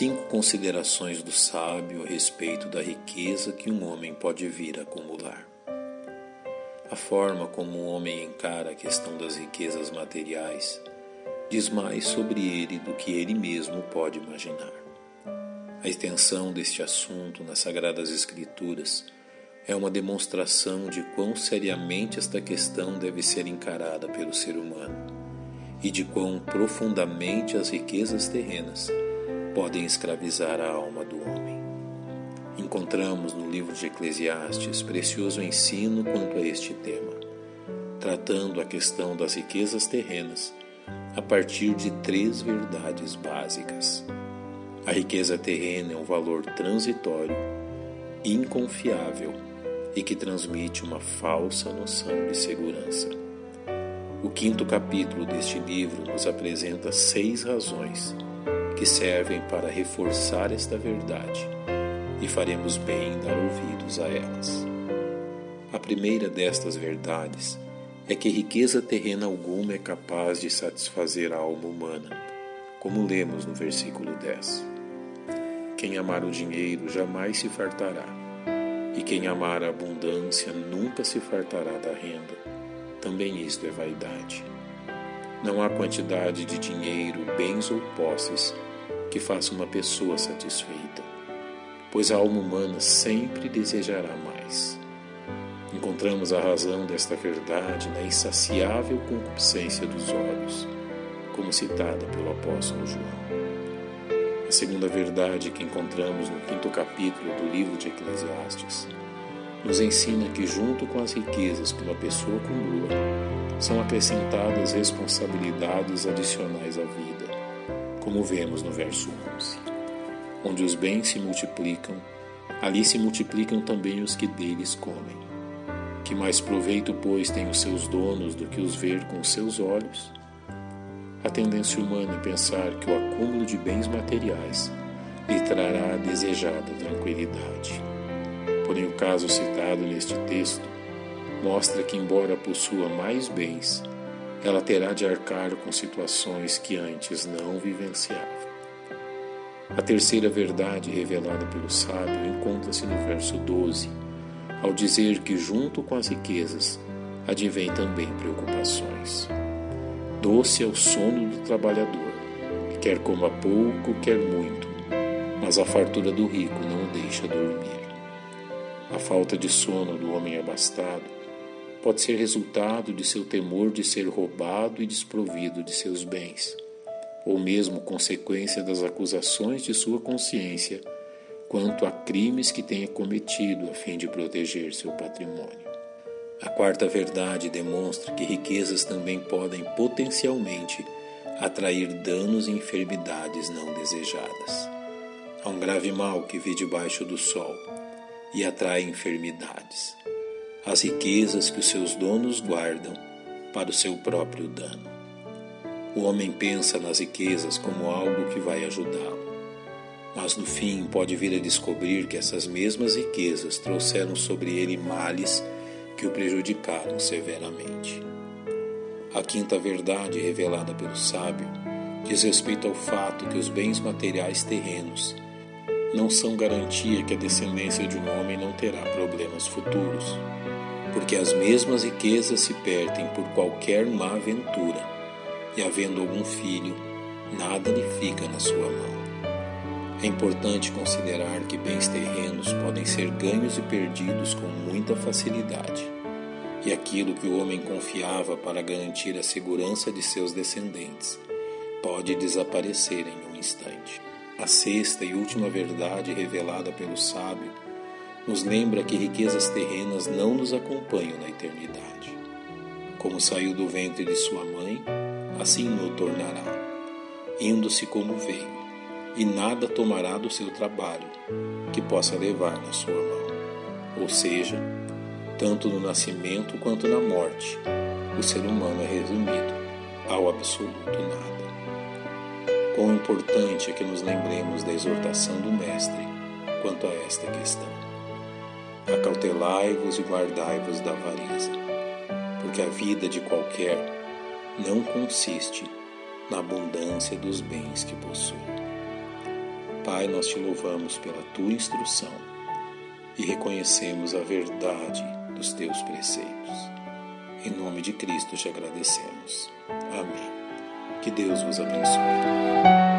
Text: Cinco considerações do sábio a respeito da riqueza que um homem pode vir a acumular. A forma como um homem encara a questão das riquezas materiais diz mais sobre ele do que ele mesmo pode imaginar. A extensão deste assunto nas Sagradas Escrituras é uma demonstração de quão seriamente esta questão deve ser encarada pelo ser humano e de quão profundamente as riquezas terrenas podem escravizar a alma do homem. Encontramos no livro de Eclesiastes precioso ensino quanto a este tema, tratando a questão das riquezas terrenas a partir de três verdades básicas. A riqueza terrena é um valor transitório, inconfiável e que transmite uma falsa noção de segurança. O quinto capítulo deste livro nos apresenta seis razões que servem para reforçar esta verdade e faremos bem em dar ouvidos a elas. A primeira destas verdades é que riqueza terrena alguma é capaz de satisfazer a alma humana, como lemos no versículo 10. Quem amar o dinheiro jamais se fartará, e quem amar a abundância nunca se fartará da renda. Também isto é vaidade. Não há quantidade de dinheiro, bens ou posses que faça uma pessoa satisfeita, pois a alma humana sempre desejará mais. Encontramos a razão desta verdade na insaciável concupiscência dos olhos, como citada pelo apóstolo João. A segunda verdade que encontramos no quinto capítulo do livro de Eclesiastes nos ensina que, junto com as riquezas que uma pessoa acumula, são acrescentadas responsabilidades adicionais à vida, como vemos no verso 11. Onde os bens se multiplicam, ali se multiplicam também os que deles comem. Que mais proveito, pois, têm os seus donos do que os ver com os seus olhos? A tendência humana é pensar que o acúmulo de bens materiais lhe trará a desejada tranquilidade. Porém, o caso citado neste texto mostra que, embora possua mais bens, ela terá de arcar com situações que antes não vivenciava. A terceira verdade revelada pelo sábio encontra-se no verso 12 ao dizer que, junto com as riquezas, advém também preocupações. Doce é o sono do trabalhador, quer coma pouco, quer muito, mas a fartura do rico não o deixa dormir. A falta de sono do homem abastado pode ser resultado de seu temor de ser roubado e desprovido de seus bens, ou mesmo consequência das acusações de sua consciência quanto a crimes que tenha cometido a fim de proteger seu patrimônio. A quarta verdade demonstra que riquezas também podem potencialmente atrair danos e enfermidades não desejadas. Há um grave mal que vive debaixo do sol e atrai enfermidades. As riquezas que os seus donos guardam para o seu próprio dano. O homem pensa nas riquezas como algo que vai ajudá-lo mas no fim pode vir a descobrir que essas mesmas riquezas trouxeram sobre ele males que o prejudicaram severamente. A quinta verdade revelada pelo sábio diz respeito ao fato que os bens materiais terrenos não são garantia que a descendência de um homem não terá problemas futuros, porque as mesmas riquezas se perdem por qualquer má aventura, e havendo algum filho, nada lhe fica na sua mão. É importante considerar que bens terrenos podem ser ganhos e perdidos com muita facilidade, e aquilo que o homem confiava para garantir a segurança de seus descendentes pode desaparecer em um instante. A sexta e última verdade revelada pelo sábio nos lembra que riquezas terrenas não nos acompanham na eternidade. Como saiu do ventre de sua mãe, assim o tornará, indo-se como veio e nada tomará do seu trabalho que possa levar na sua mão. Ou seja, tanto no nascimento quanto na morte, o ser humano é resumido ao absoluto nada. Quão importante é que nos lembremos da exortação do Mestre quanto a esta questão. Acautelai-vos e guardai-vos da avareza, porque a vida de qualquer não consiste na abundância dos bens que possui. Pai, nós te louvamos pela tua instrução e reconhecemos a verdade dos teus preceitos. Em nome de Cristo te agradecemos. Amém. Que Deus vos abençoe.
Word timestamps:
Cinco 0.00 0.22
considerações 0.28 1.22
do 1.22 1.30
sábio 1.30 2.04
a 2.04 2.06
respeito 2.06 2.68
da 2.68 2.80
riqueza 2.80 3.52
que 3.52 3.70
um 3.70 3.86
homem 3.86 4.14
pode 4.14 4.48
vir 4.48 4.78
a 4.78 4.82
acumular. 4.82 5.46
A 6.90 6.96
forma 6.96 7.46
como 7.46 7.78
um 7.78 7.86
homem 7.86 8.24
encara 8.24 8.70
a 8.70 8.74
questão 8.74 9.18
das 9.18 9.36
riquezas 9.36 9.90
materiais 9.90 10.80
diz 11.50 11.68
mais 11.68 12.06
sobre 12.06 12.40
ele 12.40 12.78
do 12.78 12.94
que 12.94 13.12
ele 13.12 13.34
mesmo 13.34 13.82
pode 13.92 14.18
imaginar. 14.18 14.72
A 15.84 15.86
extensão 15.86 16.50
deste 16.50 16.82
assunto 16.82 17.44
nas 17.44 17.58
Sagradas 17.58 18.10
Escrituras 18.10 19.04
é 19.68 19.76
uma 19.76 19.90
demonstração 19.90 20.88
de 20.88 21.02
quão 21.14 21.36
seriamente 21.36 22.18
esta 22.18 22.40
questão 22.40 22.98
deve 22.98 23.22
ser 23.22 23.46
encarada 23.46 24.08
pelo 24.08 24.32
ser 24.32 24.56
humano 24.56 24.96
e 25.82 25.90
de 25.90 26.06
quão 26.06 26.40
profundamente 26.40 27.54
as 27.54 27.68
riquezas 27.68 28.28
terrenas 28.28 28.90
podem 29.54 29.84
escravizar 29.84 30.60
a 30.60 30.70
alma 30.70 31.04
do 31.04 31.20
homem. 31.22 31.58
Encontramos 32.56 33.32
no 33.32 33.50
livro 33.50 33.74
de 33.74 33.86
Eclesiastes 33.86 34.82
precioso 34.82 35.42
ensino 35.42 36.04
quanto 36.04 36.36
a 36.36 36.40
este 36.40 36.74
tema, 36.74 37.12
tratando 37.98 38.60
a 38.60 38.64
questão 38.64 39.16
das 39.16 39.34
riquezas 39.34 39.86
terrenas 39.86 40.52
a 41.16 41.22
partir 41.22 41.74
de 41.74 41.90
três 42.02 42.42
verdades 42.42 43.16
básicas. 43.16 44.04
A 44.86 44.92
riqueza 44.92 45.36
terrena 45.36 45.94
é 45.94 45.96
um 45.96 46.04
valor 46.04 46.42
transitório, 46.42 47.36
inconfiável 48.24 49.34
e 49.94 50.02
que 50.02 50.14
transmite 50.14 50.84
uma 50.84 51.00
falsa 51.00 51.72
noção 51.72 52.26
de 52.26 52.36
segurança. 52.36 53.08
O 54.22 54.30
quinto 54.30 54.64
capítulo 54.64 55.26
deste 55.26 55.58
livro 55.58 56.04
nos 56.04 56.26
apresenta 56.26 56.92
seis 56.92 57.42
razões 57.42 58.14
que 58.80 58.86
servem 58.86 59.42
para 59.42 59.68
reforçar 59.68 60.50
esta 60.50 60.78
verdade 60.78 61.46
e 62.22 62.26
faremos 62.26 62.78
bem 62.78 63.12
em 63.12 63.20
dar 63.20 63.36
ouvidos 63.36 63.98
a 63.98 64.08
elas. 64.08 64.66
A 65.70 65.78
primeira 65.78 66.30
destas 66.30 66.76
verdades 66.76 67.58
é 68.08 68.14
que 68.14 68.30
riqueza 68.30 68.80
terrena 68.80 69.26
alguma 69.26 69.74
é 69.74 69.78
capaz 69.78 70.40
de 70.40 70.48
satisfazer 70.48 71.30
a 71.30 71.36
alma 71.36 71.68
humana, 71.68 72.08
como 72.80 73.06
lemos 73.06 73.44
no 73.44 73.54
versículo 73.54 74.16
10. 74.16 74.64
Quem 75.76 75.98
amar 75.98 76.24
o 76.24 76.30
dinheiro 76.30 76.88
jamais 76.88 77.36
se 77.36 77.50
fartará, 77.50 78.06
e 78.96 79.02
quem 79.02 79.26
amar 79.26 79.62
a 79.62 79.68
abundância 79.68 80.54
nunca 80.54 81.04
se 81.04 81.20
fartará 81.20 81.72
da 81.72 81.92
renda. 81.92 82.34
Também 83.02 83.42
isto 83.42 83.66
é 83.66 83.70
vaidade. 83.70 84.42
Não 85.44 85.62
há 85.62 85.68
quantidade 85.68 86.46
de 86.46 86.58
dinheiro, 86.58 87.18
bens 87.36 87.70
ou 87.70 87.78
posses 87.94 88.54
que 89.10 89.18
faça 89.18 89.52
uma 89.52 89.66
pessoa 89.66 90.16
satisfeita, 90.16 91.02
pois 91.90 92.12
a 92.12 92.16
alma 92.16 92.40
humana 92.40 92.78
sempre 92.80 93.48
desejará 93.48 94.16
mais. 94.16 94.78
Encontramos 95.74 96.32
a 96.32 96.40
razão 96.40 96.86
desta 96.86 97.16
verdade 97.16 97.88
na 97.90 98.02
insaciável 98.02 98.98
concupiscência 99.08 99.86
dos 99.86 100.08
olhos, 100.10 100.68
como 101.34 101.52
citada 101.52 102.06
pelo 102.06 102.30
apóstolo 102.30 102.86
João. 102.86 103.20
A 104.48 104.52
segunda 104.52 104.88
verdade 104.88 105.50
que 105.50 105.62
encontramos 105.62 106.28
no 106.28 106.40
quinto 106.40 106.68
capítulo 106.70 107.32
do 107.36 107.52
livro 107.52 107.76
de 107.76 107.88
Eclesiastes 107.88 108.88
nos 109.64 109.80
ensina 109.80 110.28
que, 110.30 110.46
junto 110.46 110.86
com 110.86 111.02
as 111.02 111.12
riquezas 111.12 111.72
que 111.72 111.82
uma 111.82 111.94
pessoa 111.94 112.36
acumula, 112.38 112.88
são 113.60 113.80
acrescentadas 113.80 114.72
responsabilidades 114.72 116.06
adicionais 116.06 116.78
à 116.78 116.82
vida, 116.82 117.29
como 118.00 118.22
vemos 118.22 118.62
no 118.62 118.70
verso 118.70 119.10
11. 119.36 119.58
Onde 120.44 120.64
os 120.64 120.74
bens 120.74 121.08
se 121.08 121.18
multiplicam, 121.18 121.96
ali 122.62 122.84
se 122.84 122.98
multiplicam 122.98 123.60
também 123.60 124.02
os 124.02 124.16
que 124.16 124.26
deles 124.26 124.74
comem. 124.74 125.16
Que 126.04 126.14
mais 126.14 126.40
proveito, 126.40 126.92
pois, 126.94 127.30
têm 127.30 127.48
os 127.48 127.60
seus 127.60 127.86
donos 127.86 128.34
do 128.34 128.46
que 128.46 128.60
os 128.60 128.74
ver 128.74 129.04
com 129.04 129.20
os 129.20 129.30
seus 129.30 129.60
olhos? 129.60 130.10
A 131.22 131.28
tendência 131.28 131.82
humana 131.82 132.14
é 132.14 132.18
pensar 132.18 132.70
que 132.80 132.90
o 132.90 132.96
acúmulo 132.96 133.44
de 133.44 133.56
bens 133.58 133.86
materiais 133.86 134.72
lhe 135.28 135.40
trará 135.40 135.94
a 135.94 135.96
desejada 135.98 136.72
tranquilidade. 136.78 137.80
Porém, 138.66 138.86
o 138.86 138.92
caso 138.92 139.28
citado 139.28 139.82
neste 139.82 140.14
texto 140.20 140.66
mostra 141.42 141.82
que, 141.82 141.96
embora 141.96 142.36
possua 142.36 142.88
mais 142.88 143.28
bens, 143.28 143.82
ela 144.42 144.62
terá 144.62 144.92
de 144.92 145.04
arcar 145.04 145.54
com 145.56 145.70
situações 145.70 146.58
que 146.58 146.76
antes 146.76 147.26
não 147.26 147.58
vivenciava. 147.58 148.50
A 149.76 149.82
terceira 149.82 150.28
verdade 150.28 150.90
revelada 150.90 151.46
pelo 151.46 151.70
sábio 151.70 152.26
encontra-se 152.26 152.86
no 152.86 152.96
verso 153.06 153.36
12 153.38 153.88
ao 154.62 154.72
dizer 154.72 155.20
que, 155.20 155.36
junto 155.36 155.82
com 155.82 155.94
as 155.94 156.08
riquezas, 156.08 156.78
advém 157.26 157.72
também 157.72 158.08
preocupações. 158.18 159.28
Doce 160.20 160.62
é 160.62 160.66
o 160.66 160.74
sono 160.74 161.30
do 161.30 161.42
trabalhador, 161.44 162.12
quer 162.80 162.98
coma 162.98 163.30
pouco, 163.30 163.94
quer 164.02 164.18
muito, 164.18 164.68
mas 165.40 165.58
a 165.58 165.64
fartura 165.64 166.10
do 166.12 166.26
rico 166.26 166.58
não 166.60 166.84
o 166.84 166.86
deixa 166.88 167.26
dormir. 167.26 167.80
A 168.94 168.98
falta 168.98 169.38
de 169.38 169.48
sono 169.48 169.96
do 169.96 170.12
homem 170.12 170.38
abastado 170.38 171.19
pode 171.82 172.00
ser 172.00 172.16
resultado 172.16 172.92
de 172.92 173.04
seu 173.04 173.24
temor 173.24 173.70
de 173.70 173.82
ser 173.82 174.08
roubado 174.08 174.82
e 174.82 174.86
desprovido 174.86 175.62
de 175.62 175.72
seus 175.72 176.04
bens, 176.04 176.56
ou 177.24 177.38
mesmo 177.38 177.80
consequência 177.80 178.62
das 178.62 178.82
acusações 178.82 179.62
de 179.62 179.74
sua 179.74 180.00
consciência 180.00 180.80
quanto 181.48 181.84
a 181.84 181.90
crimes 181.90 182.52
que 182.52 182.62
tenha 182.62 182.86
cometido 182.86 183.68
a 183.68 183.74
fim 183.74 183.98
de 183.98 184.06
proteger 184.06 184.72
seu 184.72 184.92
patrimônio. 184.92 185.68
A 186.40 186.48
quarta 186.48 186.86
verdade 186.86 187.50
demonstra 187.50 188.14
que 188.14 188.24
riquezas 188.24 188.84
também 188.84 189.18
podem 189.18 189.64
potencialmente 189.76 190.84
atrair 191.40 191.88
danos 192.02 192.46
e 192.46 192.52
enfermidades 192.52 193.50
não 193.50 193.74
desejadas. 193.74 194.68
Há 195.42 195.48
um 195.48 195.58
grave 195.58 195.90
mal 195.90 196.22
que 196.22 196.38
vive 196.38 196.54
debaixo 196.54 197.04
do 197.04 197.18
sol 197.18 197.54
e 198.34 198.44
atrai 198.44 198.82
enfermidades. 198.82 199.96
As 200.66 200.82
riquezas 200.82 201.50
que 201.50 201.60
os 201.60 201.66
seus 201.66 201.94
donos 201.94 202.40
guardam 202.40 202.94
para 203.52 203.70
o 203.70 203.72
seu 203.72 203.96
próprio 203.96 204.46
dano. 204.48 204.90
O 205.96 206.02
homem 206.02 206.30
pensa 206.30 206.78
nas 206.78 207.00
riquezas 207.00 207.58
como 207.58 207.90
algo 207.90 208.30
que 208.32 208.38
vai 208.38 208.64
ajudá-lo 208.64 209.30
mas 210.14 210.36
no 210.36 210.44
fim 210.44 210.84
pode 210.84 211.14
vir 211.14 211.36
a 211.36 211.40
descobrir 211.40 212.06
que 212.06 212.16
essas 212.16 212.46
mesmas 212.46 212.96
riquezas 212.96 213.58
trouxeram 213.58 214.16
sobre 214.16 214.58
ele 214.58 214.76
males 214.76 215.44
que 215.96 216.06
o 216.06 216.10
prejudicaram 216.10 216.98
severamente. 216.98 218.02
A 219.14 219.22
quinta 219.22 219.58
verdade 219.58 220.20
revelada 220.20 220.74
pelo 220.74 220.96
sábio 220.96 221.46
diz 222.04 222.22
respeito 222.22 222.66
ao 222.66 222.74
fato 222.74 223.26
que 223.26 223.38
os 223.38 223.48
bens 223.48 223.78
materiais 223.78 224.42
terrenos 224.42 225.14
não 225.94 226.08
são 226.08 226.36
garantia 226.36 227.02
que 227.02 227.14
a 227.14 227.16
descendência 227.16 227.86
de 227.86 227.96
um 227.96 228.20
homem 228.20 228.36
não 228.36 228.52
terá 228.52 228.80
problemas 228.92 229.46
futuros, 229.46 230.16
porque 230.92 231.16
as 231.16 231.32
mesmas 231.32 231.84
riquezas 231.84 232.40
se 232.40 232.54
perdem 232.54 233.06
por 233.08 233.24
qualquer 233.30 233.86
má 233.86 234.14
aventura, 234.14 234.84
e 235.56 235.62
havendo 235.62 236.00
algum 236.00 236.24
filho, 236.24 236.76
nada 237.38 237.70
lhe 237.70 237.82
fica 237.98 238.28
na 238.28 238.38
sua 238.38 238.70
mão. 238.70 239.00
É 240.02 240.06
importante 240.06 240.72
considerar 240.72 241.40
que 241.42 241.58
bens 241.58 241.88
terrenos 241.88 242.52
podem 242.54 242.84
ser 242.84 243.10
ganhos 243.10 243.58
e 243.58 243.62
perdidos 243.62 244.34
com 244.34 244.46
muita 244.46 244.96
facilidade, 244.96 245.86
e 246.64 246.72
aquilo 246.72 247.14
que 247.14 247.26
o 247.26 247.40
homem 247.40 247.60
confiava 247.60 248.36
para 248.36 248.62
garantir 248.62 249.18
a 249.18 249.22
segurança 249.22 249.90
de 249.90 250.02
seus 250.02 250.32
descendentes 250.32 251.18
pode 251.82 252.14
desaparecer 252.14 253.06
em 253.06 253.32
um 253.32 253.36
instante. 253.36 254.00
A 254.38 254.46
sexta 254.46 255.04
e 255.04 255.14
última 255.14 255.48
verdade 255.48 256.12
revelada 256.12 256.70
pelo 256.72 256.96
sábio 256.96 257.50
nos 258.26 258.44
lembra 258.44 258.82
que 258.82 258.96
riquezas 258.96 259.48
terrenas 259.48 260.06
não 260.06 260.34
nos 260.34 260.52
acompanham 260.52 261.18
na 261.18 261.28
eternidade. 261.28 262.16
Como 262.98 263.20
saiu 263.20 263.54
do 263.54 263.66
ventre 263.66 264.04
de 264.04 264.14
sua 264.16 264.44
mãe, 264.44 264.82
assim 265.40 265.68
o 265.84 265.90
tornará, 265.94 266.44
indo-se 267.40 267.86
como 267.86 268.14
veio 268.16 268.60
e 269.16 269.24
nada 269.24 269.66
tomará 269.66 270.18
do 270.18 270.30
seu 270.30 270.50
trabalho 270.50 271.08
que 271.72 271.80
possa 271.80 272.16
levar 272.16 272.60
na 272.60 272.72
sua 272.72 272.94
mão. 272.94 274.00
Ou 274.00 274.08
seja, 274.08 274.60
tanto 275.38 275.68
no 275.68 275.80
nascimento 275.80 276.58
quanto 276.58 276.86
na 276.86 277.00
morte, 277.00 277.58
o 278.18 278.22
ser 278.22 278.40
humano 278.40 278.82
é 278.82 278.86
resumido 278.86 279.54
ao 280.08 280.28
absoluto 280.28 280.90
nada. 280.90 281.30
Quão 282.74 282.94
importante 282.94 283.70
é 283.70 283.74
que 283.74 283.84
nos 283.84 284.02
lembremos 284.02 284.62
da 284.62 284.72
exortação 284.72 285.40
do 285.40 285.50
Mestre 285.52 286.06
quanto 286.62 286.86
a 286.86 286.94
esta 287.06 287.26
questão. 287.30 287.68
Acautelai-vos 288.94 289.98
e 289.98 290.02
guardai-vos 290.02 290.80
da 290.80 290.90
avareza, 290.90 291.50
porque 292.42 292.60
a 292.62 292.66
vida 292.66 293.08
de 293.08 293.20
qualquer 293.20 293.78
não 294.66 294.82
consiste 294.82 295.64
na 296.30 296.38
abundância 296.38 297.16
dos 297.16 297.40
bens 297.40 297.84
que 297.84 297.94
possui. 297.96 298.36
Pai, 299.84 300.06
nós 300.06 300.26
te 300.26 300.38
louvamos 300.38 300.98
pela 300.98 301.22
tua 301.34 301.52
instrução 301.52 302.12
e 303.16 303.24
reconhecemos 303.24 304.14
a 304.14 304.20
verdade 304.20 305.04
dos 305.34 305.52
teus 305.52 305.80
preceitos. 305.82 306.70
Em 307.44 307.50
nome 307.50 307.80
de 307.80 307.92
Cristo 307.92 308.36
te 308.36 308.48
agradecemos. 308.48 309.50
Amém. 309.92 310.30
Que 311.02 311.10
Deus 311.10 311.42
vos 311.42 311.58
abençoe. 311.58 312.89